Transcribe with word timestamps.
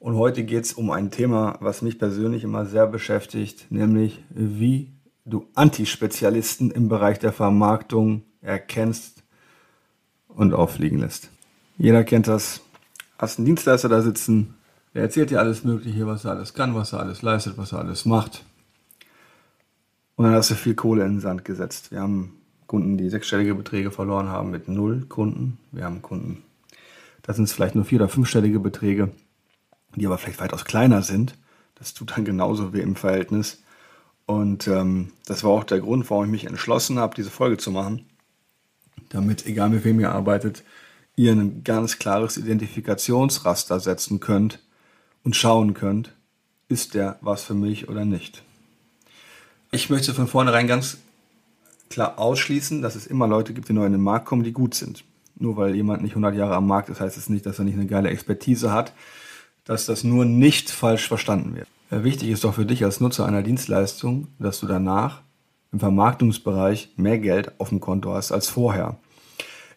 Und 0.00 0.16
heute 0.16 0.44
geht 0.44 0.64
es 0.64 0.72
um 0.72 0.90
ein 0.90 1.10
Thema, 1.10 1.58
was 1.60 1.82
mich 1.82 1.98
persönlich 1.98 2.42
immer 2.42 2.64
sehr 2.64 2.86
beschäftigt, 2.86 3.66
nämlich 3.68 4.24
wie 4.30 4.90
du 5.26 5.46
Antispezialisten 5.54 6.70
im 6.70 6.88
Bereich 6.88 7.18
der 7.18 7.34
Vermarktung 7.34 8.22
erkennst 8.40 9.22
und 10.26 10.54
auffliegen 10.54 11.00
lässt. 11.00 11.28
Jeder 11.76 12.02
kennt 12.02 12.28
das. 12.28 12.62
Hast 13.18 13.38
einen 13.38 13.44
Dienstleister 13.44 13.90
da 13.90 14.00
sitzen, 14.00 14.54
der 14.94 15.02
erzählt 15.02 15.28
dir 15.28 15.38
alles 15.38 15.64
Mögliche, 15.64 16.06
was 16.06 16.24
er 16.24 16.30
alles 16.30 16.54
kann, 16.54 16.74
was 16.74 16.94
er 16.94 17.00
alles 17.00 17.20
leistet, 17.20 17.58
was 17.58 17.72
er 17.72 17.80
alles 17.80 18.06
macht. 18.06 18.46
Und 20.16 20.24
dann 20.24 20.32
hast 20.32 20.50
du 20.50 20.54
viel 20.54 20.74
Kohle 20.74 21.04
in 21.04 21.16
den 21.16 21.20
Sand 21.20 21.44
gesetzt. 21.44 21.92
Wir 21.92 22.00
haben 22.00 22.40
Kunden, 22.66 22.96
die 22.96 23.10
sechsstellige 23.10 23.54
Beträge 23.54 23.90
verloren 23.90 24.28
haben 24.30 24.50
mit 24.50 24.66
null 24.66 25.04
Kunden. 25.10 25.58
Wir 25.72 25.84
haben 25.84 26.00
Kunden, 26.00 26.42
da 27.20 27.34
sind 27.34 27.44
es 27.44 27.52
vielleicht 27.52 27.74
nur 27.74 27.84
vier- 27.84 27.98
oder 27.98 28.08
fünfstellige 28.08 28.60
Beträge 28.60 29.10
die 29.94 30.06
aber 30.06 30.18
vielleicht 30.18 30.40
weitaus 30.40 30.64
kleiner 30.64 31.02
sind. 31.02 31.34
Das 31.74 31.94
tut 31.94 32.12
dann 32.16 32.24
genauso 32.24 32.72
wie 32.72 32.80
im 32.80 32.96
Verhältnis. 32.96 33.62
Und 34.26 34.68
ähm, 34.68 35.12
das 35.26 35.42
war 35.42 35.50
auch 35.50 35.64
der 35.64 35.80
Grund, 35.80 36.08
warum 36.10 36.26
ich 36.26 36.30
mich 36.30 36.44
entschlossen 36.44 36.98
habe, 36.98 37.14
diese 37.16 37.30
Folge 37.30 37.56
zu 37.56 37.70
machen. 37.70 38.06
Damit, 39.08 39.46
egal 39.46 39.70
mit 39.70 39.84
wem 39.84 39.98
ihr 39.98 40.12
arbeitet, 40.12 40.62
ihr 41.16 41.32
ein 41.32 41.64
ganz 41.64 41.98
klares 41.98 42.36
Identifikationsraster 42.36 43.80
setzen 43.80 44.20
könnt 44.20 44.60
und 45.24 45.34
schauen 45.34 45.74
könnt, 45.74 46.14
ist 46.68 46.94
der 46.94 47.18
was 47.20 47.42
für 47.42 47.54
mich 47.54 47.88
oder 47.88 48.04
nicht. 48.04 48.42
Ich 49.72 49.90
möchte 49.90 50.14
von 50.14 50.28
vornherein 50.28 50.68
ganz 50.68 50.98
klar 51.88 52.18
ausschließen, 52.18 52.82
dass 52.82 52.94
es 52.94 53.06
immer 53.06 53.26
Leute 53.26 53.52
gibt, 53.52 53.68
die 53.68 53.72
neu 53.72 53.86
in 53.86 53.92
den 53.92 54.00
Markt 54.00 54.26
kommen, 54.26 54.44
die 54.44 54.52
gut 54.52 54.74
sind. 54.74 55.02
Nur 55.34 55.56
weil 55.56 55.74
jemand 55.74 56.02
nicht 56.02 56.12
100 56.12 56.36
Jahre 56.36 56.54
am 56.54 56.68
Markt 56.68 56.88
ist, 56.88 57.00
heißt 57.00 57.16
es 57.16 57.28
nicht, 57.28 57.46
dass 57.46 57.58
er 57.58 57.64
nicht 57.64 57.74
eine 57.74 57.86
geile 57.86 58.10
Expertise 58.10 58.72
hat 58.72 58.92
dass 59.70 59.86
das 59.86 60.02
nur 60.02 60.24
nicht 60.24 60.68
falsch 60.68 61.06
verstanden 61.06 61.54
wird. 61.54 61.68
Wichtig 61.90 62.30
ist 62.30 62.42
doch 62.42 62.54
für 62.54 62.66
dich 62.66 62.82
als 62.82 62.98
Nutzer 62.98 63.24
einer 63.24 63.44
Dienstleistung, 63.44 64.26
dass 64.40 64.58
du 64.58 64.66
danach 64.66 65.20
im 65.70 65.78
Vermarktungsbereich 65.78 66.88
mehr 66.96 67.20
Geld 67.20 67.52
auf 67.60 67.68
dem 67.68 67.78
Konto 67.78 68.12
hast 68.12 68.32
als 68.32 68.48
vorher. 68.48 68.96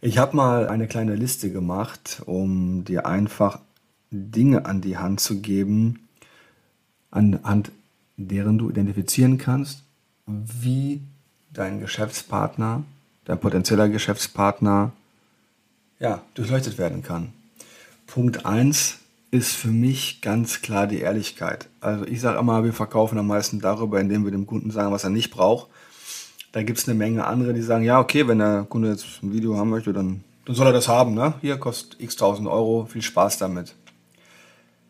Ich 0.02 0.18
habe 0.18 0.36
mal 0.36 0.68
eine 0.68 0.88
kleine 0.88 1.14
Liste 1.14 1.52
gemacht, 1.52 2.24
um 2.26 2.84
dir 2.86 3.06
einfach 3.06 3.60
Dinge 4.10 4.66
an 4.66 4.82
die 4.82 4.98
Hand 4.98 5.20
zu 5.20 5.42
geben, 5.42 6.08
anhand 7.12 7.72
deren 8.18 8.58
du 8.58 8.72
identifizieren 8.72 9.38
kannst, 9.38 9.84
wie 10.26 11.02
dein 11.52 11.80
Geschäftspartner, 11.80 12.84
dein 13.26 13.40
potenzieller 13.40 13.90
Geschäftspartner, 13.90 14.92
ja, 16.00 16.24
durchleuchtet 16.34 16.80
werden 16.80 17.04
kann. 17.04 17.32
Punkt 18.08 18.48
1 18.48 19.03
ist 19.34 19.56
für 19.56 19.70
mich 19.70 20.22
ganz 20.22 20.62
klar 20.62 20.86
die 20.86 21.00
Ehrlichkeit. 21.00 21.68
Also 21.82 22.06
ich 22.06 22.22
sage 22.22 22.38
immer, 22.38 22.64
wir 22.64 22.72
verkaufen 22.72 23.18
am 23.18 23.26
meisten 23.26 23.60
darüber, 23.60 24.00
indem 24.00 24.26
wir 24.26 24.32
dem 24.32 24.46
Kunden 24.46 24.70
sagen, 24.70 24.92
was 24.92 25.06
er 25.06 25.10
nicht 25.10 25.32
braucht. 25.32 25.70
Da 26.52 26.62
gibt 26.62 26.78
es 26.78 26.88
eine 26.88 26.96
Menge 26.96 27.26
andere, 27.26 27.56
die 27.56 27.64
sagen, 27.64 27.84
ja, 27.84 28.00
okay, 28.00 28.28
wenn 28.28 28.38
der 28.38 28.68
Kunde 28.70 28.90
jetzt 28.90 29.24
ein 29.24 29.34
Video 29.34 29.58
haben 29.58 29.72
möchte, 29.72 29.92
dann, 29.92 30.24
dann 30.46 30.56
soll 30.56 30.68
er 30.68 30.72
das 30.72 30.88
haben. 30.88 31.16
Ne? 31.16 31.34
Hier 31.42 31.58
kostet 31.58 32.00
x 32.00 32.16
tausend 32.16 32.48
Euro, 32.48 32.86
viel 32.86 33.02
Spaß 33.02 33.40
damit. 33.40 33.74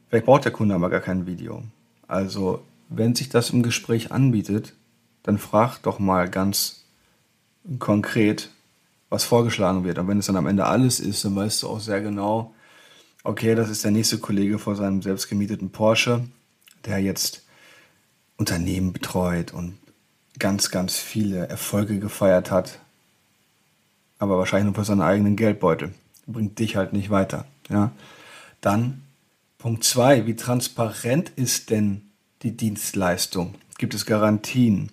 Vielleicht 0.09 0.25
braucht 0.25 0.43
der 0.43 0.51
Kunde 0.51 0.75
aber 0.75 0.89
gar 0.89 0.99
kein 0.99 1.25
Video. 1.25 1.63
Also 2.09 2.61
wenn 2.89 3.15
sich 3.15 3.29
das 3.29 3.51
im 3.51 3.63
Gespräch 3.63 4.11
anbietet, 4.11 4.73
dann 5.23 5.37
frag 5.37 5.77
doch 5.83 5.99
mal 5.99 6.29
ganz 6.29 6.83
konkret, 7.79 8.49
was 9.09 9.23
vorgeschlagen 9.23 9.85
wird. 9.85 9.99
Und 9.99 10.09
wenn 10.09 10.19
es 10.19 10.25
dann 10.25 10.35
am 10.35 10.47
Ende 10.47 10.65
alles 10.65 10.99
ist, 10.99 11.23
dann 11.23 11.33
weißt 11.33 11.63
du 11.63 11.69
auch 11.69 11.79
sehr 11.79 12.01
genau, 12.01 12.53
okay, 13.23 13.55
das 13.55 13.69
ist 13.69 13.83
der 13.83 13.91
nächste 13.91 14.19
Kollege 14.19 14.59
vor 14.59 14.75
seinem 14.75 15.01
selbstgemieteten 15.01 15.71
Porsche, 15.71 16.25
der 16.85 16.99
jetzt 16.99 17.43
Unternehmen 18.37 18.93
betreut 18.93 19.53
und 19.53 19.77
ganz, 20.39 20.71
ganz 20.71 20.97
viele 20.97 21.47
Erfolge 21.47 21.99
gefeiert 21.99 22.51
hat, 22.51 22.79
aber 24.19 24.37
wahrscheinlich 24.37 24.65
nur 24.65 24.75
für 24.75 24.85
seinen 24.85 25.01
eigenen 25.01 25.35
Geldbeutel. 25.35 25.93
Bringt 26.25 26.59
dich 26.59 26.75
halt 26.75 26.93
nicht 26.93 27.09
weiter. 27.09 27.45
Ja? 27.69 27.91
Dann 28.61 29.01
Punkt 29.57 29.83
2, 29.83 30.25
wie 30.25 30.35
transparent 30.35 31.31
ist 31.35 31.69
denn 31.69 32.01
die 32.41 32.55
Dienstleistung? 32.55 33.55
Gibt 33.77 33.93
es 33.93 34.05
Garantien? 34.05 34.91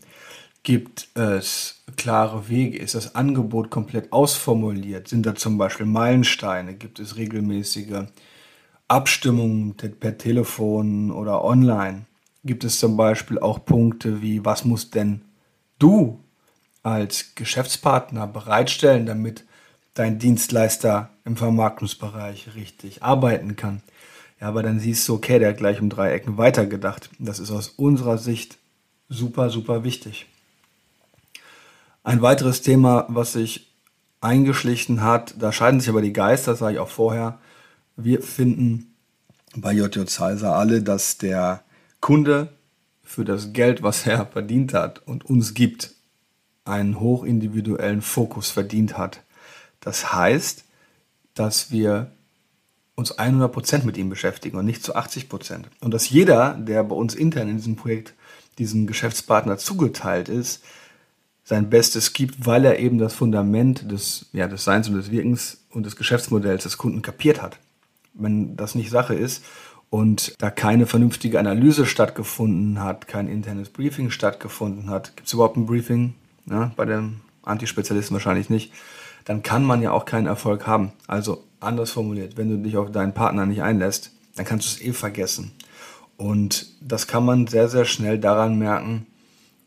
Gibt 0.62 1.08
es 1.14 1.79
klare 2.00 2.48
Wege? 2.48 2.78
Ist 2.78 2.94
das 2.94 3.14
Angebot 3.14 3.68
komplett 3.68 4.10
ausformuliert? 4.10 5.08
Sind 5.08 5.26
da 5.26 5.34
zum 5.34 5.58
Beispiel 5.58 5.84
Meilensteine? 5.84 6.74
Gibt 6.74 6.98
es 6.98 7.16
regelmäßige 7.16 8.04
Abstimmungen 8.88 9.74
per 9.76 10.16
Telefon 10.16 11.10
oder 11.10 11.44
online? 11.44 12.06
Gibt 12.42 12.64
es 12.64 12.78
zum 12.78 12.96
Beispiel 12.96 13.38
auch 13.38 13.66
Punkte 13.66 14.22
wie, 14.22 14.42
was 14.46 14.64
muss 14.64 14.90
denn 14.90 15.20
du 15.78 16.20
als 16.82 17.34
Geschäftspartner 17.34 18.26
bereitstellen, 18.26 19.04
damit 19.04 19.44
dein 19.92 20.18
Dienstleister 20.18 21.10
im 21.26 21.36
Vermarktungsbereich 21.36 22.54
richtig 22.54 23.02
arbeiten 23.02 23.56
kann? 23.56 23.82
Ja, 24.40 24.48
aber 24.48 24.62
dann 24.62 24.80
siehst 24.80 25.06
du, 25.06 25.16
okay, 25.16 25.38
der 25.38 25.50
hat 25.50 25.58
gleich 25.58 25.82
um 25.82 25.90
drei 25.90 26.12
Ecken 26.12 26.38
weitergedacht. 26.38 27.10
Das 27.18 27.40
ist 27.40 27.50
aus 27.50 27.68
unserer 27.68 28.16
Sicht 28.16 28.56
super, 29.10 29.50
super 29.50 29.84
wichtig. 29.84 30.26
Ein 32.10 32.22
weiteres 32.22 32.60
Thema, 32.60 33.06
was 33.06 33.34
sich 33.34 33.72
eingeschlichen 34.20 35.00
hat, 35.00 35.36
da 35.38 35.52
scheiden 35.52 35.78
sich 35.78 35.88
aber 35.88 36.02
die 36.02 36.12
Geister, 36.12 36.56
sage 36.56 36.74
ich 36.74 36.80
auch 36.80 36.88
vorher. 36.88 37.38
Wir 37.94 38.20
finden 38.20 38.96
bei 39.54 39.70
JJ 39.70 40.06
Zeiser 40.06 40.56
alle, 40.56 40.82
dass 40.82 41.18
der 41.18 41.62
Kunde 42.00 42.48
für 43.04 43.24
das 43.24 43.52
Geld, 43.52 43.84
was 43.84 44.08
er 44.08 44.26
verdient 44.32 44.74
hat 44.74 45.06
und 45.06 45.24
uns 45.24 45.54
gibt, 45.54 45.92
einen 46.64 46.98
hochindividuellen 46.98 48.02
Fokus 48.02 48.50
verdient 48.50 48.98
hat. 48.98 49.22
Das 49.78 50.12
heißt, 50.12 50.64
dass 51.34 51.70
wir 51.70 52.10
uns 52.96 53.16
100% 53.20 53.84
mit 53.84 53.96
ihm 53.96 54.08
beschäftigen 54.08 54.56
und 54.56 54.66
nicht 54.66 54.82
zu 54.82 54.96
80%. 54.96 55.66
Und 55.80 55.94
dass 55.94 56.10
jeder, 56.10 56.54
der 56.54 56.82
bei 56.82 56.96
uns 56.96 57.14
intern 57.14 57.48
in 57.48 57.58
diesem 57.58 57.76
Projekt 57.76 58.14
diesem 58.58 58.88
Geschäftspartner 58.88 59.58
zugeteilt 59.58 60.28
ist, 60.28 60.64
sein 61.50 61.68
Bestes 61.68 62.12
gibt, 62.12 62.46
weil 62.46 62.64
er 62.64 62.78
eben 62.78 62.98
das 62.98 63.12
Fundament 63.12 63.90
des, 63.90 64.26
ja, 64.32 64.46
des 64.46 64.62
Seins 64.62 64.88
und 64.88 64.94
des 64.94 65.10
Wirkens 65.10 65.64
und 65.70 65.84
des 65.84 65.96
Geschäftsmodells 65.96 66.62
des 66.62 66.78
Kunden 66.78 67.02
kapiert 67.02 67.42
hat. 67.42 67.58
Wenn 68.14 68.56
das 68.56 68.76
nicht 68.76 68.88
Sache 68.88 69.14
ist 69.14 69.44
und 69.90 70.32
da 70.38 70.52
keine 70.52 70.86
vernünftige 70.86 71.40
Analyse 71.40 71.86
stattgefunden 71.86 72.78
hat, 72.78 73.08
kein 73.08 73.26
internes 73.26 73.68
Briefing 73.68 74.12
stattgefunden 74.12 74.88
hat, 74.88 75.16
gibt 75.16 75.26
es 75.26 75.34
überhaupt 75.34 75.56
ein 75.56 75.66
Briefing? 75.66 76.14
Ja, 76.46 76.70
bei 76.76 76.84
dem 76.84 77.22
Antispezialisten 77.42 78.14
wahrscheinlich 78.14 78.48
nicht. 78.48 78.72
Dann 79.24 79.42
kann 79.42 79.64
man 79.64 79.82
ja 79.82 79.90
auch 79.90 80.04
keinen 80.04 80.28
Erfolg 80.28 80.68
haben. 80.68 80.92
Also 81.08 81.42
anders 81.58 81.90
formuliert, 81.90 82.36
wenn 82.36 82.48
du 82.48 82.58
dich 82.58 82.76
auf 82.76 82.92
deinen 82.92 83.12
Partner 83.12 83.44
nicht 83.44 83.62
einlässt, 83.62 84.12
dann 84.36 84.46
kannst 84.46 84.68
du 84.68 84.76
es 84.76 84.88
eh 84.88 84.92
vergessen. 84.92 85.50
Und 86.16 86.68
das 86.80 87.08
kann 87.08 87.24
man 87.24 87.48
sehr, 87.48 87.68
sehr 87.68 87.86
schnell 87.86 88.20
daran 88.20 88.56
merken, 88.56 89.06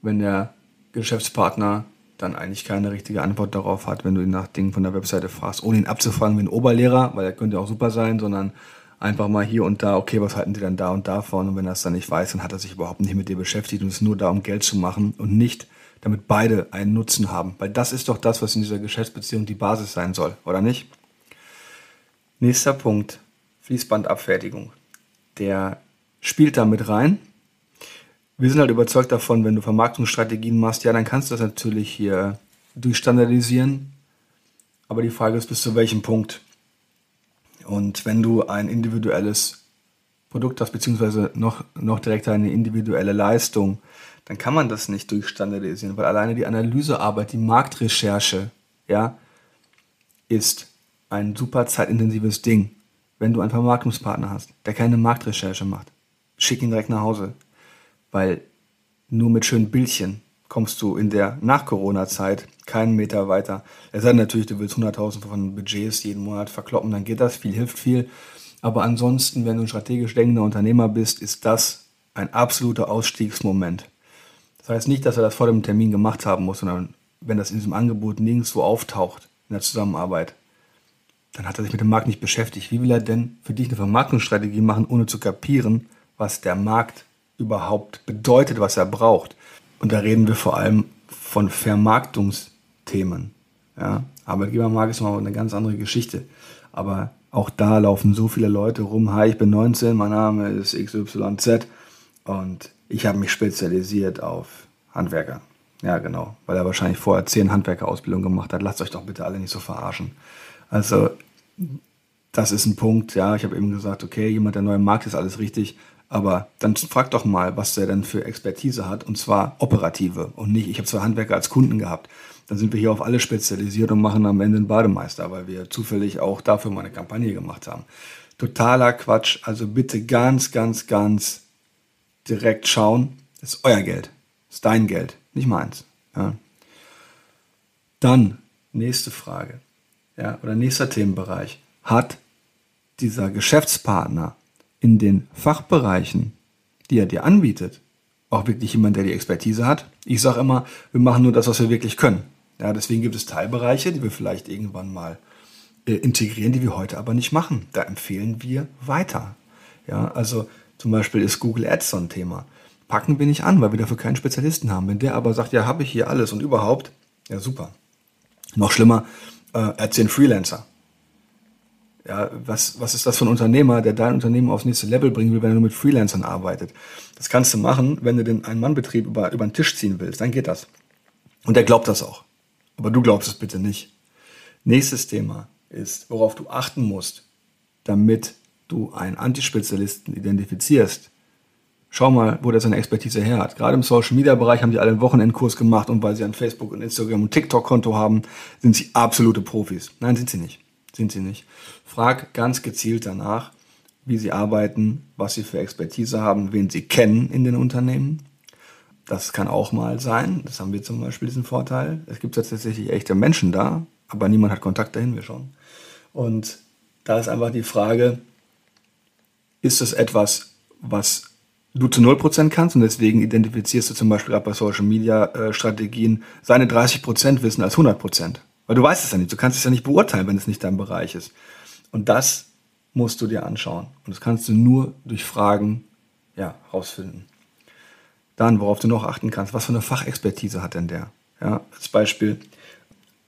wenn 0.02 0.20
der 0.20 0.54
Geschäftspartner 0.94 1.86
dann 2.18 2.36
eigentlich 2.36 2.64
keine 2.64 2.92
richtige 2.92 3.22
Antwort 3.22 3.54
darauf 3.54 3.88
hat, 3.88 4.06
wenn 4.06 4.16
du 4.16 4.22
ihn 4.22 4.30
nach 4.30 4.48
Dingen 4.48 4.72
von 4.72 4.84
der 4.84 4.94
Webseite 4.94 5.30
fragst, 5.30 5.64
ohne 5.64 5.78
ihn 5.80 5.88
abzufragen 5.88 6.38
wie 6.38 6.44
ein 6.44 6.48
Oberlehrer, 6.48 7.12
weil 7.16 7.26
er 7.26 7.32
könnte 7.34 7.60
auch 7.60 7.68
super 7.68 7.92
sein, 7.92 8.20
sondern 8.20 8.54
einfach 9.00 9.28
mal 9.28 9.44
hier 9.44 9.66
und 9.66 9.84
da, 9.84 9.98
okay, 9.98 10.22
was 10.22 10.36
halten 10.36 10.54
die 10.54 10.62
dann 10.62 10.78
da 10.78 10.90
und 10.92 11.08
davon? 11.08 11.50
Und 11.50 11.56
wenn 11.58 11.66
er 11.66 11.74
es 11.74 11.82
dann 11.82 11.94
nicht 11.94 12.10
weiß, 12.10 12.32
dann 12.32 12.44
hat 12.44 12.54
er 12.54 12.60
sich 12.60 12.72
überhaupt 12.72 13.02
nicht 13.02 13.16
mit 13.16 13.28
dir 13.28 13.36
beschäftigt 13.36 13.82
und 13.82 13.90
ist 13.90 14.02
nur 14.02 14.16
da, 14.16 14.30
um 14.30 14.44
Geld 14.44 14.64
zu 14.64 14.78
machen 14.78 15.14
und 15.18 15.38
nicht 15.38 15.68
damit 16.00 16.28
beide 16.28 16.68
einen 16.72 16.94
Nutzen 16.94 17.32
haben. 17.32 17.56
Weil 17.60 17.70
das 17.70 17.92
ist 17.92 18.08
doch 18.08 18.18
das, 18.18 18.42
was 18.42 18.56
in 18.56 18.62
dieser 18.62 18.80
Geschäftsbeziehung 18.80 19.46
die 19.46 19.56
Basis 19.56 19.94
sein 19.94 20.14
soll, 20.14 20.38
oder 20.46 20.62
nicht? 20.62 20.88
Nächster 22.40 22.74
Punkt, 22.74 23.20
Fließbandabfertigung. 23.62 24.72
Der 25.38 25.78
spielt 26.20 26.58
da 26.58 26.66
mit 26.66 26.88
rein. 26.88 27.20
Wir 28.38 28.50
sind 28.50 28.60
halt 28.60 28.72
überzeugt 28.72 29.12
davon, 29.12 29.46
wenn 29.46 29.56
du 29.56 29.62
Vermarktungsstrategien 29.62 30.60
machst, 30.60 30.84
ja, 30.84 30.94
dann 30.94 31.06
kannst 31.06 31.30
du 31.30 31.36
das 31.36 31.42
natürlich 31.42 31.92
hier 31.92 32.40
durchstandardisieren. 32.76 33.92
Aber 34.88 35.02
die 35.02 35.12
Frage 35.12 35.38
ist, 35.38 35.48
bis 35.48 35.62
zu 35.62 35.76
welchem 35.76 36.02
Punkt? 36.02 36.42
Und 37.66 38.06
wenn 38.06 38.22
du 38.22 38.46
ein 38.48 38.68
individuelles 38.68 39.66
Produkt 40.30 40.62
hast, 40.62 40.72
beziehungsweise 40.72 41.32
noch, 41.36 41.64
noch 41.80 42.00
direkt 42.00 42.28
eine 42.28 42.52
individuelle 42.52 43.14
Leistung, 43.14 43.78
dann 44.26 44.38
kann 44.38 44.54
man 44.54 44.70
das 44.70 44.90
nicht 44.90 45.12
durchstandardisieren, 45.12 45.98
weil 45.98 46.06
alleine 46.06 46.34
die 46.34 46.46
Analysearbeit, 46.46 47.34
die 47.34 47.38
Marktrecherche, 47.38 48.50
ja, 48.88 49.18
ist 50.28 50.68
ein 51.10 51.36
super 51.36 51.68
zeitintensives 51.68 52.42
Ding. 52.42 52.72
Wenn 53.20 53.34
du 53.34 53.42
einen 53.42 53.52
Vermarktungspartner 53.52 54.30
hast, 54.30 54.50
der 54.66 54.74
keine 54.74 54.98
Marktrecherche 54.98 55.66
macht, 55.66 55.92
schick 56.38 56.62
ihn 56.62 56.72
direkt 56.72 56.90
nach 56.90 57.02
Hause. 57.02 57.34
Weil 58.14 58.42
nur 59.10 59.30
mit 59.30 59.44
schönen 59.44 59.72
Bildchen 59.72 60.22
kommst 60.48 60.82
du 60.82 60.98
in 60.98 61.10
der 61.10 61.40
Nach-Corona-Zeit 61.42 62.48
keinen 62.68 62.96
Meter 62.96 63.28
weiter. 63.28 63.64
Es 63.92 64.04
sei 64.04 64.14
natürlich, 64.14 64.46
du 64.46 64.60
willst 64.60 64.78
100.000 64.78 65.22
von 65.28 65.56
Budgets 65.56 66.04
jeden 66.04 66.24
Monat 66.24 66.50
verkloppen, 66.50 66.92
dann 66.92 67.04
geht 67.04 67.20
das, 67.20 67.36
viel 67.36 67.54
hilft 67.54 67.80
viel. 67.80 68.08
Aber 68.62 68.84
ansonsten, 68.84 69.46
wenn 69.46 69.58
du 69.58 69.64
ein 69.64 69.68
strategisch 69.68 70.14
denkender 70.14 70.44
Unternehmer 70.44 70.88
bist, 70.88 71.22
ist 71.22 71.44
das 71.44 71.86
ein 72.14 72.32
absoluter 72.34 72.90
Ausstiegsmoment. 72.90 73.90
Das 74.60 74.70
heißt 74.70 74.88
nicht, 74.88 75.06
dass 75.06 75.18
er 75.18 75.24
das 75.24 75.36
vor 75.36 75.48
dem 75.48 75.64
Termin 75.64 75.92
gemacht 75.92 76.26
haben 76.26 76.46
muss, 76.46 76.60
sondern 76.60 76.94
wenn 77.20 77.38
das 77.38 77.50
in 77.50 77.58
diesem 77.58 77.74
Angebot 77.74 78.20
nirgendwo 78.20 78.62
auftaucht 78.62 79.28
in 79.50 79.56
der 79.56 79.62
Zusammenarbeit, 79.62 80.36
dann 81.34 81.48
hat 81.48 81.58
er 81.58 81.64
sich 81.64 81.74
mit 81.74 81.82
dem 81.82 81.90
Markt 81.90 82.08
nicht 82.08 82.22
beschäftigt. 82.22 82.72
Wie 82.72 82.80
will 82.80 82.92
er 82.92 83.02
denn 83.02 83.38
für 83.44 83.54
dich 83.54 83.68
eine 83.68 83.76
Vermarktungsstrategie 83.76 84.62
machen, 84.62 84.86
ohne 84.86 85.08
zu 85.08 85.20
kapieren, 85.20 85.88
was 86.16 86.42
der 86.42 86.56
Markt 86.56 87.06
überhaupt 87.38 88.06
bedeutet, 88.06 88.60
was 88.60 88.78
er 88.78 88.86
braucht? 88.86 89.36
Und 89.80 89.92
da 89.92 90.00
reden 90.00 90.28
wir 90.28 90.36
vor 90.36 90.58
allem 90.58 90.86
von 91.08 91.50
Vermarktungsthemen. 91.50 93.32
Ja? 93.78 94.04
Arbeitgebermarkt 94.26 94.92
ist 94.92 95.02
mal 95.02 95.18
eine 95.18 95.32
ganz 95.32 95.54
andere 95.54 95.76
Geschichte. 95.76 96.26
Aber 96.72 97.12
auch 97.32 97.50
da 97.50 97.80
laufen 97.80 98.14
so 98.14 98.28
viele 98.28 98.48
Leute 98.48 98.84
rum. 98.84 99.14
Hi, 99.14 99.30
ich 99.30 99.38
bin 99.38 99.50
19, 99.50 99.98
mein 99.98 100.12
Name 100.12 100.50
ist 100.50 100.78
XYZ 100.78 101.68
und 102.26 102.70
ich 102.90 103.06
habe 103.06 103.18
mich 103.18 103.32
spezialisiert 103.32 104.22
auf 104.22 104.68
Handwerker. 104.94 105.42
Ja, 105.82 105.98
genau, 105.98 106.38
weil 106.46 106.56
er 106.56 106.66
wahrscheinlich 106.66 106.98
vorher 106.98 107.26
zehn 107.26 107.52
Handwerkerausbildungen 107.52 108.24
gemacht 108.24 108.54
hat. 108.54 108.62
Lasst 108.62 108.82
euch 108.82 108.92
doch 108.92 109.02
bitte 109.02 109.26
alle 109.26 109.40
nicht 109.40 109.52
so 109.52 109.60
verarschen. 109.60 110.12
Also 110.70 111.10
das 112.32 112.52
ist 112.52 112.66
ein 112.66 112.76
Punkt, 112.76 113.16
ja, 113.16 113.36
ich 113.36 113.44
habe 113.44 113.58
eben 113.58 113.72
gesagt, 113.72 114.04
okay, 114.04 114.30
jemand, 114.30 114.56
der 114.56 114.62
neu 114.62 114.76
im 114.76 114.84
Markt 114.84 115.06
ist, 115.06 115.16
alles 115.16 115.40
richtig, 115.40 115.78
aber 116.10 116.48
dann 116.60 116.76
frag 116.76 117.12
doch 117.12 117.26
mal, 117.26 117.58
was 117.58 117.76
der 117.76 117.88
denn 117.88 118.04
für 118.04 118.26
Expertise 118.26 118.88
hat, 118.88 119.04
und 119.04 119.18
zwar 119.18 119.56
operative 119.60 120.32
und 120.36 120.52
nicht, 120.52 120.68
ich 120.68 120.78
habe 120.78 120.88
zwei 120.88 121.00
Handwerker 121.00 121.36
als 121.36 121.50
Kunden 121.50 121.80
gehabt. 121.80 122.10
Dann 122.48 122.58
sind 122.58 122.74
wir 122.74 122.80
hier 122.80 122.92
auf 122.92 123.02
alle 123.02 123.20
spezialisiert 123.20 123.92
und 123.92 124.02
machen 124.02 124.26
am 124.26 124.42
Ende 124.42 124.58
einen 124.58 124.68
Bademeister, 124.68 125.32
weil 125.32 125.48
wir 125.48 125.70
zufällig 125.70 126.20
auch 126.20 126.42
dafür 126.42 126.72
mal 126.72 126.82
eine 126.82 126.92
Kampagne 126.92 127.34
gemacht 127.34 127.68
haben. 127.68 127.86
Totaler 128.38 128.94
Quatsch, 128.94 129.40
also 129.44 129.68
bitte 129.68 130.04
ganz, 130.06 130.52
ganz, 130.52 130.88
ganz 130.88 131.42
direkt 132.28 132.68
schauen, 132.68 133.18
das 133.40 133.56
ist 133.56 133.60
euer 133.64 133.82
Geld, 133.82 134.10
das 134.50 134.58
ist 134.58 134.66
dein 134.66 134.88
Geld, 134.88 135.16
nicht 135.34 135.48
meins. 135.48 135.86
Ja. 136.16 136.36
Dann, 138.00 138.40
nächste 138.74 139.12
Frage 139.12 139.60
ja, 140.18 140.38
oder 140.44 140.56
nächster 140.56 140.90
Themenbereich, 140.90 141.60
hat 141.84 142.18
dieser 143.00 143.30
Geschäftspartner 143.30 144.36
in 144.84 145.00
den 145.00 145.28
Fachbereichen, 145.34 146.34
die 146.90 147.00
er 147.00 147.06
dir 147.06 147.24
anbietet, 147.24 147.80
auch 148.30 148.48
wirklich 148.48 148.74
jemand, 148.74 148.98
der 148.98 149.04
die 149.04 149.14
Expertise 149.14 149.66
hat? 149.66 149.88
Ich 150.06 150.22
sage 150.22 150.42
immer, 150.42 150.66
wir 150.92 151.00
machen 151.00 151.24
nur 151.24 151.32
das, 151.32 151.48
was 151.48 151.62
wir 151.62 151.70
wirklich 151.70 151.96
können. 151.96 152.24
Ja, 152.60 152.74
deswegen 152.74 153.02
gibt 153.02 153.16
es 153.16 153.26
Teilbereiche, 153.26 153.94
die 153.94 154.04
wir 154.04 154.12
vielleicht 154.12 154.50
irgendwann 154.50 154.94
mal 154.94 155.18
äh, 155.88 155.94
integrieren, 155.94 156.52
die 156.52 156.62
wir 156.62 156.76
heute 156.76 156.98
aber 156.98 157.14
nicht 157.14 157.32
machen. 157.32 157.68
Da 157.72 157.84
empfehlen 157.84 158.44
wir 158.44 158.68
weiter. 158.86 159.36
Ja, 159.88 160.12
also 160.12 160.50
zum 160.78 160.92
Beispiel 160.92 161.22
ist 161.22 161.40
Google 161.40 161.66
Ads 161.66 161.90
so 161.90 161.98
ein 161.98 162.10
Thema. 162.10 162.46
Packen 162.90 163.20
wir 163.20 163.26
nicht 163.26 163.46
an, 163.46 163.62
weil 163.62 163.72
wir 163.72 163.80
dafür 163.80 163.98
keinen 163.98 164.18
Spezialisten 164.18 164.70
haben. 164.70 164.90
Wenn 164.90 165.00
der 165.00 165.16
aber 165.16 165.34
sagt, 165.34 165.54
ja, 165.54 165.66
habe 165.66 165.84
ich 165.84 165.92
hier 165.92 166.10
alles 166.10 166.34
und 166.34 166.42
überhaupt, 166.42 166.92
ja 167.30 167.40
super. 167.40 167.72
Noch 168.56 168.72
schlimmer, 168.72 169.06
äh, 169.54 169.78
erzählen 169.78 170.10
Freelancer. 170.10 170.66
Ja, 172.06 172.30
was, 172.34 172.80
was 172.80 172.94
ist 172.94 173.06
das 173.06 173.18
für 173.18 173.26
ein 173.26 173.30
Unternehmer, 173.30 173.82
der 173.82 173.94
dein 173.94 174.16
Unternehmen 174.16 174.50
aufs 174.50 174.66
nächste 174.66 174.88
Level 174.88 175.10
bringen 175.12 175.32
will, 175.32 175.42
wenn 175.42 175.52
er 175.52 175.54
nur 175.54 175.64
mit 175.64 175.74
Freelancern 175.74 176.24
arbeitet? 176.24 176.74
Das 177.16 177.30
kannst 177.30 177.54
du 177.54 177.58
machen, 177.58 178.00
wenn 178.02 178.18
du 178.18 178.24
den 178.24 178.44
Ein-Mann-Betrieb 178.44 179.06
über, 179.06 179.32
über 179.32 179.46
den 179.46 179.54
Tisch 179.54 179.78
ziehen 179.78 180.00
willst, 180.00 180.20
dann 180.20 180.32
geht 180.32 180.48
das. 180.48 180.68
Und 181.46 181.56
der 181.56 181.64
glaubt 181.64 181.88
das 181.88 182.04
auch. 182.04 182.26
Aber 182.76 182.92
du 182.92 183.02
glaubst 183.02 183.30
es 183.30 183.36
bitte 183.36 183.60
nicht. 183.60 183.94
Nächstes 184.66 185.08
Thema 185.08 185.48
ist, 185.70 186.10
worauf 186.10 186.36
du 186.36 186.50
achten 186.50 186.84
musst, 186.84 187.24
damit 187.86 188.36
du 188.68 188.94
einen 188.94 189.18
Antispezialisten 189.18 190.16
identifizierst, 190.16 191.12
Schau 191.96 192.10
mal, 192.10 192.40
wo 192.42 192.50
der 192.50 192.60
seine 192.60 192.78
Expertise 192.78 193.22
her 193.22 193.38
hat. 193.38 193.56
Gerade 193.56 193.76
im 193.76 193.84
Social 193.84 194.16
Media 194.16 194.34
Bereich 194.34 194.64
haben 194.64 194.72
die 194.72 194.80
alle 194.80 194.90
einen 194.90 195.02
Wochenendkurs 195.02 195.56
gemacht 195.56 195.92
und 195.92 196.02
weil 196.02 196.16
sie 196.16 196.24
ein 196.24 196.34
Facebook 196.34 196.72
und 196.72 196.82
Instagram 196.82 197.22
und 197.22 197.30
TikTok 197.30 197.64
Konto 197.64 197.94
haben, 197.94 198.24
sind 198.64 198.76
sie 198.76 198.90
absolute 198.94 199.42
Profis. 199.42 199.92
Nein, 200.00 200.16
sind 200.16 200.28
sie 200.28 200.40
nicht. 200.40 200.60
Sind 200.96 201.12
sie 201.12 201.20
nicht. 201.20 201.46
Frag 201.86 202.34
ganz 202.34 202.62
gezielt 202.62 203.06
danach, 203.06 203.52
wie 204.06 204.18
sie 204.18 204.32
arbeiten, 204.32 205.04
was 205.18 205.34
sie 205.34 205.44
für 205.44 205.60
Expertise 205.60 206.22
haben, 206.22 206.54
wen 206.54 206.70
sie 206.70 206.84
kennen 206.84 207.30
in 207.30 207.44
den 207.44 207.56
Unternehmen. 207.56 208.22
Das 209.06 209.34
kann 209.34 209.48
auch 209.48 209.72
mal 209.72 210.00
sein. 210.00 210.44
Das 210.46 210.60
haben 210.60 210.72
wir 210.72 210.84
zum 210.84 211.02
Beispiel 211.02 211.28
diesen 211.28 211.44
Vorteil. 211.44 212.02
Es 212.06 212.20
gibt 212.20 212.36
tatsächlich 212.36 212.92
echte 212.92 213.16
Menschen 213.16 213.52
da, 213.52 213.86
aber 214.08 214.30
niemand 214.30 214.54
hat 214.54 214.62
Kontakt 214.62 214.96
dahin, 214.96 215.16
wir 215.16 215.24
schon. 215.24 215.50
Und 216.14 216.60
da 217.04 217.20
ist 217.20 217.28
einfach 217.28 217.52
die 217.52 217.64
Frage, 217.64 218.20
ist 219.62 219.82
es 219.82 219.94
etwas, 219.94 220.54
was 220.80 221.32
du 221.74 221.88
zu 221.88 222.02
0% 222.02 222.50
kannst 222.50 222.76
und 222.76 222.82
deswegen 222.82 223.22
identifizierst 223.22 223.90
du 223.90 223.94
zum 223.94 224.10
Beispiel 224.10 224.36
auch 224.36 224.44
bei 224.44 224.54
Social 224.54 224.86
Media 224.86 225.26
äh, 225.26 225.54
Strategien 225.54 226.24
seine 226.44 226.66
30% 226.66 227.42
Wissen 227.42 227.64
als 227.64 227.76
100%. 227.78 228.36
Weil 228.68 228.76
du 228.76 228.84
weißt 228.84 229.04
es 229.04 229.12
ja 229.12 229.18
nicht, 229.18 229.32
du 229.32 229.36
kannst 229.36 229.58
es 229.58 229.64
ja 229.64 229.70
nicht 229.70 229.84
beurteilen, 229.84 230.28
wenn 230.28 230.38
es 230.38 230.48
nicht 230.48 230.64
dein 230.64 230.78
Bereich 230.78 231.16
ist. 231.16 231.32
Und 231.92 232.10
das 232.10 232.48
musst 232.94 233.22
du 233.22 233.28
dir 233.28 233.46
anschauen. 233.46 233.88
Und 234.06 234.12
das 234.12 234.22
kannst 234.22 234.48
du 234.48 234.54
nur 234.54 234.94
durch 235.06 235.24
Fragen 235.24 235.84
ja, 236.36 236.56
rausfinden. 236.72 237.26
Dann, 238.36 238.60
worauf 238.60 238.80
du 238.80 238.88
noch 238.88 239.04
achten 239.04 239.32
kannst, 239.32 239.54
was 239.54 239.66
für 239.66 239.74
eine 239.74 239.82
Fachexpertise 239.82 240.62
hat 240.62 240.74
denn 240.74 240.88
der? 240.88 241.12
Ja, 241.40 241.62
als 241.74 241.88
Beispiel 241.90 242.40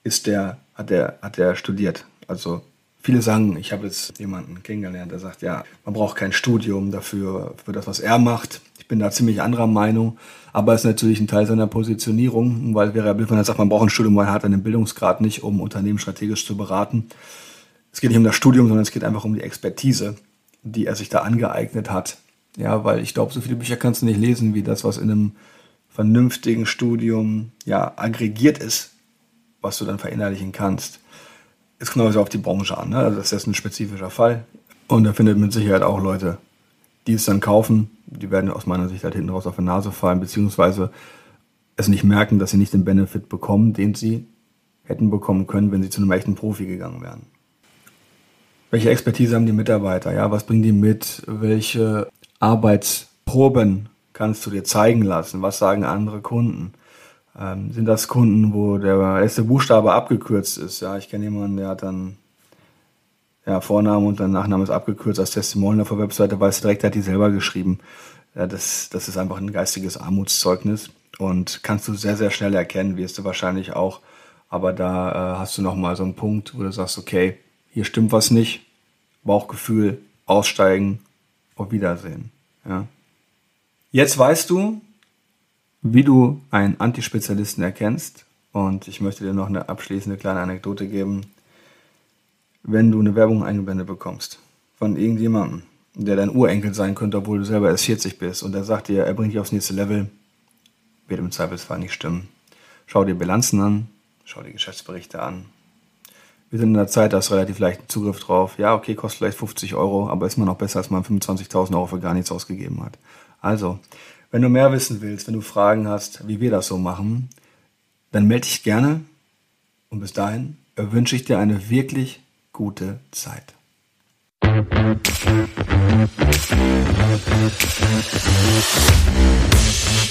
ist 0.03 0.27
der, 0.27 0.57
hat 0.73 0.89
der, 0.89 1.19
hat 1.21 1.37
der 1.37 1.55
studiert. 1.55 2.05
Also 2.27 2.63
Viele 3.05 3.21
sagen, 3.21 3.55
ich 3.57 3.71
habe 3.71 3.85
jetzt 3.85 4.17
jemanden 4.17 4.63
kennengelernt, 4.63 5.11
der 5.11 5.19
sagt, 5.19 5.43
ja, 5.43 5.63
man 5.83 5.93
braucht 5.93 6.17
kein 6.17 6.31
Studium 6.31 6.89
dafür, 6.89 7.53
für 7.63 7.71
das, 7.71 7.85
was 7.85 7.99
er 7.99 8.17
macht. 8.17 8.61
Ich 8.79 8.87
bin 8.87 8.97
da 8.97 9.11
ziemlich 9.11 9.43
anderer 9.43 9.67
Meinung, 9.67 10.17
aber 10.53 10.73
es 10.73 10.81
ist 10.81 10.85
natürlich 10.85 11.19
ein 11.19 11.27
Teil 11.27 11.45
seiner 11.45 11.67
Positionierung, 11.67 12.73
weil 12.73 12.95
wäre 12.95 13.15
wenn 13.15 13.37
er 13.37 13.43
sagt, 13.43 13.59
man 13.59 13.69
braucht 13.69 13.83
ein 13.83 13.89
Studium, 13.91 14.15
weil 14.15 14.25
er 14.25 14.33
hat 14.33 14.43
einen 14.43 14.63
Bildungsgrad 14.63 15.21
nicht, 15.21 15.43
um 15.43 15.61
Unternehmen 15.61 15.99
strategisch 15.99 16.47
zu 16.47 16.57
beraten. 16.57 17.05
Es 17.93 18.01
geht 18.01 18.09
nicht 18.09 18.17
um 18.17 18.23
das 18.23 18.35
Studium, 18.35 18.65
sondern 18.69 18.81
es 18.81 18.89
geht 18.89 19.03
einfach 19.03 19.23
um 19.23 19.35
die 19.35 19.43
Expertise, 19.43 20.15
die 20.63 20.87
er 20.87 20.95
sich 20.95 21.09
da 21.09 21.19
angeeignet 21.19 21.91
hat. 21.91 22.17
Ja, 22.57 22.85
weil 22.85 23.01
ich 23.01 23.13
glaube, 23.13 23.31
so 23.31 23.39
viele 23.39 23.55
Bücher 23.55 23.77
kannst 23.77 24.01
du 24.01 24.07
nicht 24.07 24.19
lesen, 24.19 24.55
wie 24.55 24.63
das, 24.63 24.83
was 24.83 24.97
in 24.97 25.11
einem 25.11 25.33
vernünftigen 25.89 26.65
Studium 26.65 27.51
ja 27.65 27.93
aggregiert 27.97 28.57
ist, 28.57 28.93
was 29.61 29.77
du 29.77 29.85
dann 29.85 29.99
verinnerlichen 29.99 30.51
kannst. 30.51 31.01
Es 31.79 31.91
kommt 31.91 32.05
also 32.05 32.21
auf 32.21 32.29
die 32.29 32.37
Branche 32.37 32.77
an. 32.77 32.89
Ne? 32.89 32.97
Also 32.97 33.17
das 33.17 33.31
ist 33.31 33.47
ein 33.47 33.53
spezifischer 33.53 34.09
Fall. 34.09 34.45
Und 34.87 35.03
da 35.03 35.13
findet 35.13 35.37
mit 35.37 35.51
Sicherheit 35.51 35.81
auch 35.81 36.01
Leute, 36.01 36.37
die 37.07 37.13
es 37.13 37.25
dann 37.25 37.39
kaufen. 37.39 37.89
Die 38.05 38.31
werden 38.31 38.51
aus 38.51 38.65
meiner 38.65 38.87
Sicht 38.87 39.03
halt 39.03 39.15
hinten 39.15 39.29
raus 39.29 39.47
auf 39.47 39.55
die 39.55 39.63
Nase 39.63 39.91
fallen, 39.91 40.19
beziehungsweise 40.19 40.91
es 41.75 41.87
nicht 41.87 42.03
merken, 42.03 42.39
dass 42.39 42.51
sie 42.51 42.57
nicht 42.57 42.73
den 42.73 42.85
Benefit 42.85 43.29
bekommen, 43.29 43.73
den 43.73 43.95
sie 43.95 44.27
hätten 44.83 45.09
bekommen 45.09 45.47
können, 45.47 45.71
wenn 45.71 45.83
sie 45.83 45.89
zu 45.89 46.01
einem 46.01 46.11
echten 46.11 46.35
Profi 46.35 46.65
gegangen 46.65 47.01
wären. 47.01 47.23
Welche 48.71 48.89
Expertise 48.89 49.35
haben 49.35 49.45
die 49.45 49.51
Mitarbeiter? 49.51 50.13
Ja, 50.13 50.31
was 50.31 50.45
bringen 50.45 50.63
die 50.63 50.71
mit? 50.71 51.23
Welche 51.27 52.07
Arbeitsproben 52.39 53.89
kannst 54.13 54.45
du 54.45 54.49
dir 54.49 54.63
zeigen 54.63 55.01
lassen? 55.01 55.41
Was 55.41 55.57
sagen 55.57 55.83
andere 55.83 56.21
Kunden? 56.21 56.73
Ähm, 57.37 57.71
sind 57.73 57.85
das 57.85 58.07
Kunden, 58.07 58.53
wo 58.53 58.77
der 58.77 58.97
erste 59.21 59.43
Buchstabe 59.43 59.93
abgekürzt 59.93 60.57
ist? 60.57 60.81
Ja, 60.81 60.97
ich 60.97 61.09
kenne 61.09 61.25
jemanden, 61.25 61.57
der 61.57 61.69
hat 61.69 61.83
dann 61.83 62.17
ja, 63.45 63.61
Vorname 63.61 64.05
und 64.05 64.19
dann 64.19 64.31
Nachname 64.31 64.63
ist 64.63 64.69
abgekürzt 64.69 65.19
als 65.19 65.31
Testimonial 65.31 65.81
auf 65.81 65.89
der 65.89 65.99
Webseite, 65.99 66.39
weil 66.39 66.49
es 66.49 66.61
direkt 66.61 66.83
hat 66.83 66.95
die 66.95 67.01
selber 67.01 67.31
geschrieben. 67.31 67.79
Ja, 68.35 68.47
das, 68.47 68.89
das 68.89 69.07
ist 69.07 69.17
einfach 69.17 69.37
ein 69.37 69.51
geistiges 69.51 69.97
Armutszeugnis. 69.97 70.89
und 71.19 71.61
kannst 71.63 71.87
du 71.87 71.93
sehr, 71.93 72.17
sehr 72.17 72.31
schnell 72.31 72.53
erkennen, 72.53 72.97
wirst 72.97 73.17
du 73.17 73.23
wahrscheinlich 73.23 73.73
auch. 73.73 74.01
Aber 74.49 74.73
da 74.73 75.35
äh, 75.35 75.39
hast 75.39 75.57
du 75.57 75.61
nochmal 75.61 75.95
so 75.95 76.03
einen 76.03 76.15
Punkt, 76.15 76.57
wo 76.57 76.63
du 76.63 76.71
sagst, 76.71 76.97
okay, 76.97 77.37
hier 77.71 77.85
stimmt 77.85 78.11
was 78.11 78.31
nicht. 78.31 78.65
Bauchgefühl, 79.23 79.99
aussteigen, 80.25 80.99
auf 81.55 81.71
Wiedersehen. 81.71 82.31
Ja. 82.67 82.85
Jetzt 83.91 84.17
weißt 84.17 84.49
du, 84.49 84.81
wie 85.87 86.03
du 86.03 86.41
einen 86.49 86.79
Antispezialisten 86.79 87.63
erkennst. 87.63 88.25
Und 88.51 88.87
ich 88.87 89.01
möchte 89.01 89.23
dir 89.23 89.33
noch 89.33 89.47
eine 89.47 89.69
abschließende 89.69 90.17
kleine 90.17 90.39
Anekdote 90.39 90.87
geben. 90.87 91.21
Wenn 92.63 92.91
du 92.91 92.99
eine 92.99 93.15
Werbung 93.15 93.43
eingeblendet 93.43 93.85
bekommst 93.85 94.39
von 94.77 94.97
irgendjemandem, 94.97 95.61
der 95.93 96.15
dein 96.15 96.35
Urenkel 96.35 96.73
sein 96.73 96.95
könnte, 96.95 97.17
obwohl 97.17 97.37
du 97.37 97.45
selber 97.45 97.69
erst 97.69 97.85
40 97.85 98.17
bist, 98.17 98.41
und 98.41 98.53
der 98.53 98.63
sagt 98.63 98.87
dir, 98.87 99.05
er 99.05 99.13
bringt 99.13 99.31
dich 99.31 99.39
aufs 99.39 99.51
nächste 99.51 99.73
Level, 99.73 100.09
wird 101.07 101.19
im 101.19 101.31
Zweifelsfall 101.31 101.77
nicht 101.77 101.93
stimmen. 101.93 102.29
Schau 102.87 103.05
dir 103.05 103.13
Bilanzen 103.13 103.61
an, 103.61 103.87
schau 104.23 104.41
dir 104.41 104.51
Geschäftsberichte 104.51 105.21
an. 105.21 105.45
Wir 106.49 106.57
sind 106.57 106.69
in 106.69 106.73
der 106.75 106.87
Zeit, 106.87 107.13
da 107.13 107.19
du 107.19 107.33
relativ 107.33 107.59
leichten 107.59 107.87
Zugriff 107.89 108.19
drauf. 108.19 108.57
Ja, 108.57 108.73
okay, 108.73 108.95
kostet 108.95 109.19
vielleicht 109.19 109.37
50 109.37 109.75
Euro, 109.75 110.09
aber 110.09 110.25
ist 110.25 110.37
immer 110.37 110.45
noch 110.47 110.57
besser, 110.57 110.79
als 110.79 110.89
man 110.89 111.03
25.000 111.03 111.75
Euro 111.75 111.85
für 111.85 111.99
gar 111.99 112.15
nichts 112.15 112.31
ausgegeben 112.31 112.83
hat. 112.83 112.97
Also, 113.41 113.79
wenn 114.35 114.41
du 114.41 114.49
mehr 114.49 114.73
wissen 114.73 114.99
willst, 114.99 115.27
wenn 115.27 115.33
du 115.33 115.39
Fragen 115.39 115.87
hast, 115.87 116.27
wie 116.27 116.41
wir 116.41 116.51
das 116.51 116.67
so 116.67 116.77
machen, 116.77 117.29
dann 118.11 118.27
melde 118.27 118.47
dich 118.47 118.63
gerne. 118.63 118.99
Und 119.89 120.01
bis 120.01 120.11
dahin 120.11 120.57
wünsche 120.75 121.15
ich 121.15 121.23
dir 121.23 121.39
eine 121.39 121.69
wirklich 121.69 122.19
gute 122.51 122.99
Zeit. 123.11 123.53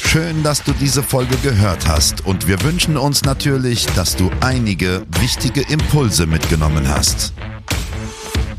Schön, 0.02 0.42
dass 0.42 0.64
du 0.64 0.72
diese 0.72 1.02
Folge 1.02 1.36
gehört 1.42 1.86
hast 1.86 2.24
und 2.24 2.48
wir 2.48 2.62
wünschen 2.62 2.96
uns 2.96 3.24
natürlich, 3.24 3.84
dass 3.88 4.16
du 4.16 4.30
einige 4.40 5.04
wichtige 5.20 5.70
Impulse 5.70 6.26
mitgenommen 6.26 6.88
hast. 6.88 7.34